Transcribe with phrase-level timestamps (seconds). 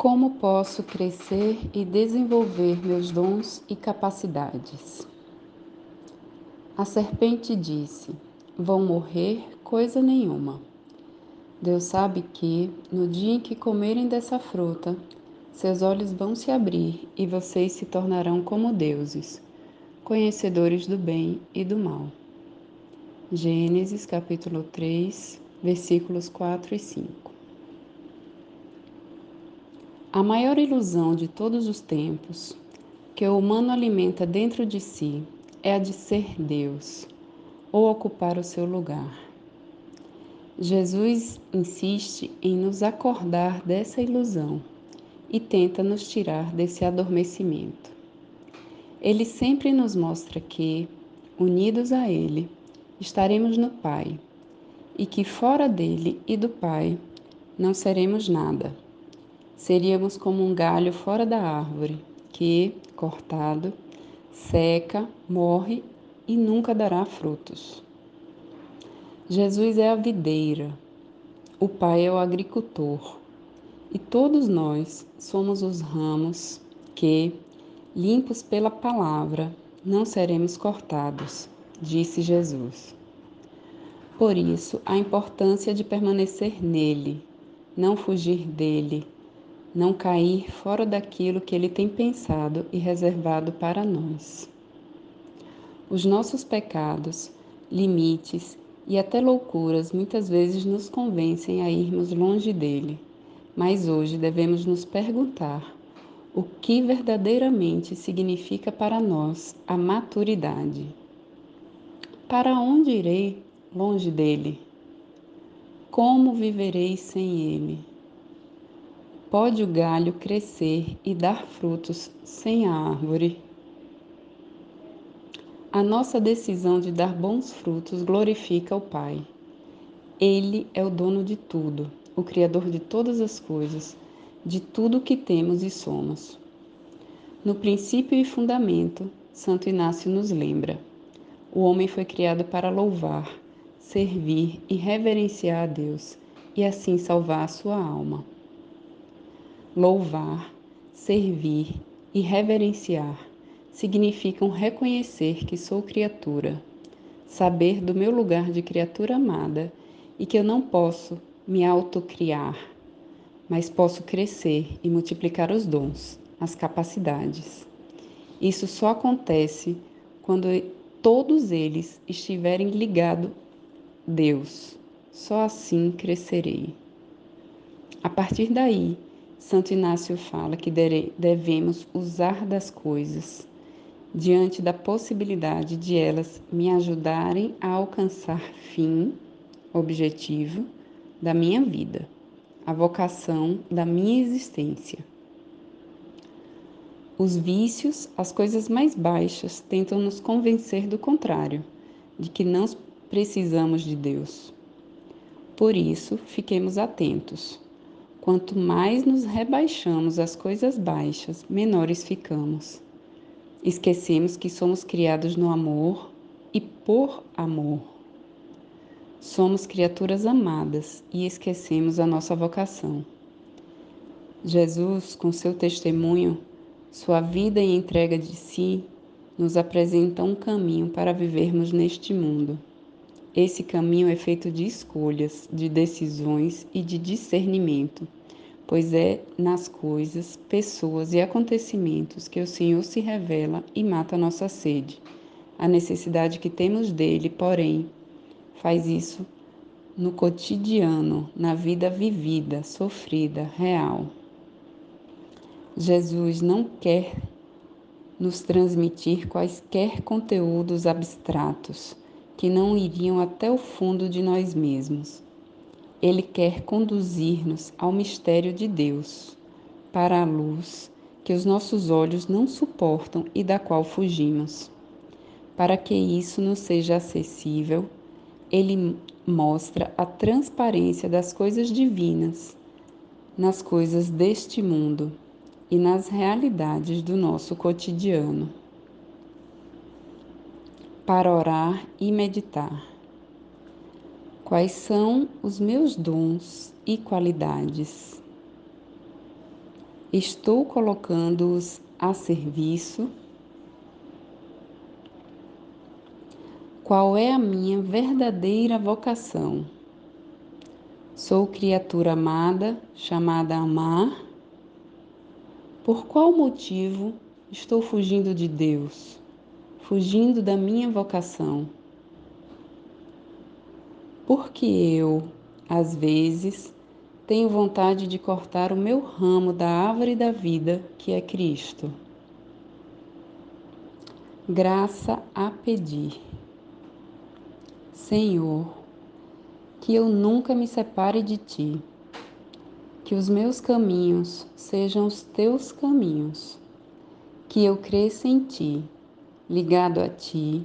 [0.00, 5.06] Como posso crescer e desenvolver meus dons e capacidades?
[6.74, 8.10] A serpente disse:
[8.56, 10.58] Vão morrer coisa nenhuma.
[11.60, 14.96] Deus sabe que, no dia em que comerem dessa fruta,
[15.52, 19.38] seus olhos vão se abrir e vocês se tornarão como deuses,
[20.02, 22.06] conhecedores do bem e do mal.
[23.30, 27.29] Gênesis capítulo 3, versículos 4 e 5.
[30.12, 32.56] A maior ilusão de todos os tempos
[33.14, 35.22] que o humano alimenta dentro de si
[35.62, 37.06] é a de ser Deus
[37.70, 39.16] ou ocupar o seu lugar.
[40.58, 44.60] Jesus insiste em nos acordar dessa ilusão
[45.30, 47.92] e tenta nos tirar desse adormecimento.
[49.00, 50.88] Ele sempre nos mostra que,
[51.38, 52.48] unidos a Ele,
[52.98, 54.18] estaremos no Pai
[54.98, 56.98] e que fora dele e do Pai
[57.56, 58.74] não seremos nada
[59.60, 63.74] seríamos como um galho fora da árvore, que, cortado,
[64.32, 65.84] seca, morre
[66.26, 67.82] e nunca dará frutos.
[69.28, 70.72] Jesus é a videira,
[71.60, 73.18] o Pai é o agricultor,
[73.92, 76.58] e todos nós somos os ramos
[76.94, 77.34] que,
[77.94, 81.50] limpos pela palavra, não seremos cortados,
[81.82, 82.94] disse Jesus.
[84.18, 87.22] Por isso, a importância de permanecer nele,
[87.76, 89.06] não fugir dele,
[89.74, 94.48] não cair fora daquilo que Ele tem pensado e reservado para nós.
[95.88, 97.30] Os nossos pecados,
[97.70, 102.98] limites e até loucuras muitas vezes nos convencem a irmos longe dele,
[103.56, 105.76] mas hoje devemos nos perguntar
[106.34, 110.86] o que verdadeiramente significa para nós a maturidade.
[112.28, 113.42] Para onde irei
[113.74, 114.60] longe dele?
[115.90, 117.89] Como viverei sem ele?
[119.30, 123.38] Pode o galho crescer e dar frutos sem a árvore?
[125.70, 129.24] A nossa decisão de dar bons frutos glorifica o Pai.
[130.18, 133.96] Ele é o dono de tudo, o Criador de todas as coisas,
[134.44, 136.36] de tudo que temos e somos.
[137.44, 140.76] No princípio e fundamento, Santo Inácio nos lembra:
[141.54, 143.32] o homem foi criado para louvar,
[143.78, 146.18] servir e reverenciar a Deus,
[146.56, 148.24] e assim salvar a sua alma
[149.76, 150.52] louvar,
[150.92, 151.74] servir
[152.12, 153.18] e reverenciar
[153.72, 156.62] significam reconhecer que sou criatura,
[157.26, 159.72] saber do meu lugar de criatura amada
[160.18, 162.58] e que eu não posso me autocriar,
[163.48, 167.66] mas posso crescer e multiplicar os dons, as capacidades.
[168.40, 169.76] Isso só acontece
[170.22, 170.48] quando
[171.00, 174.76] todos eles estiverem ligados a Deus.
[175.12, 176.74] Só assim crescerei.
[178.02, 178.96] A partir daí,
[179.40, 183.48] Santo Inácio fala que devemos usar das coisas
[184.14, 188.38] diante da possibilidade de elas me ajudarem a alcançar
[188.74, 189.14] fim,
[189.72, 190.66] objetivo
[191.22, 192.06] da minha vida,
[192.66, 194.98] a vocação da minha existência.
[197.16, 201.64] Os vícios, as coisas mais baixas, tentam nos convencer do contrário,
[202.18, 202.66] de que não
[203.08, 204.52] precisamos de Deus.
[205.56, 207.58] Por isso, fiquemos atentos
[208.20, 212.82] Quanto mais nos rebaixamos às coisas baixas, menores ficamos.
[213.64, 216.10] Esquecemos que somos criados no amor
[216.52, 217.80] e por amor.
[219.20, 223.06] Somos criaturas amadas e esquecemos a nossa vocação.
[224.44, 226.38] Jesus, com seu testemunho,
[226.90, 228.84] sua vida e entrega de si,
[229.38, 232.58] nos apresenta um caminho para vivermos neste mundo.
[233.34, 238.06] Esse caminho é feito de escolhas, de decisões e de discernimento,
[238.66, 244.18] pois é nas coisas, pessoas e acontecimentos que o Senhor se revela e mata a
[244.18, 245.00] nossa sede.
[245.56, 247.88] A necessidade que temos dele, porém,
[248.60, 249.24] faz isso
[249.96, 254.06] no cotidiano, na vida vivida, sofrida, real.
[255.76, 257.14] Jesus não quer
[258.18, 261.99] nos transmitir quaisquer conteúdos abstratos
[262.40, 265.22] que não iriam até o fundo de nós mesmos.
[266.00, 269.36] Ele quer conduzir-nos ao mistério de Deus,
[269.92, 270.90] para a luz
[271.22, 274.70] que os nossos olhos não suportam e da qual fugimos.
[275.54, 277.84] Para que isso nos seja acessível,
[278.50, 278.96] ele
[279.26, 282.56] mostra a transparência das coisas divinas
[283.36, 285.12] nas coisas deste mundo
[285.70, 288.59] e nas realidades do nosso cotidiano
[291.06, 292.86] para orar e meditar.
[294.44, 298.20] Quais são os meus dons e qualidades?
[300.12, 303.08] Estou colocando-os a serviço?
[306.82, 309.64] Qual é a minha verdadeira vocação?
[311.14, 314.24] Sou criatura amada, chamada a amar?
[315.84, 317.12] Por qual motivo
[317.52, 319.19] estou fugindo de Deus,
[319.90, 321.68] fugindo da minha vocação?
[324.24, 325.24] Porque eu,
[325.68, 326.72] às vezes,
[327.26, 331.92] tenho vontade de cortar o meu ramo da árvore da vida, que é Cristo.
[334.48, 336.20] Graça a pedir.
[337.92, 338.72] Senhor,
[339.80, 341.82] que eu nunca me separe de ti,
[343.02, 346.60] que os meus caminhos sejam os teus caminhos,
[347.48, 348.84] que eu cresça em ti,
[349.50, 350.64] ligado a ti,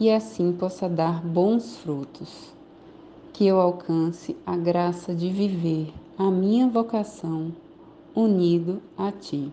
[0.00, 2.52] e assim possa dar bons frutos
[3.32, 7.52] que eu alcance a graça de viver a minha vocação
[8.14, 9.52] unido a Ti.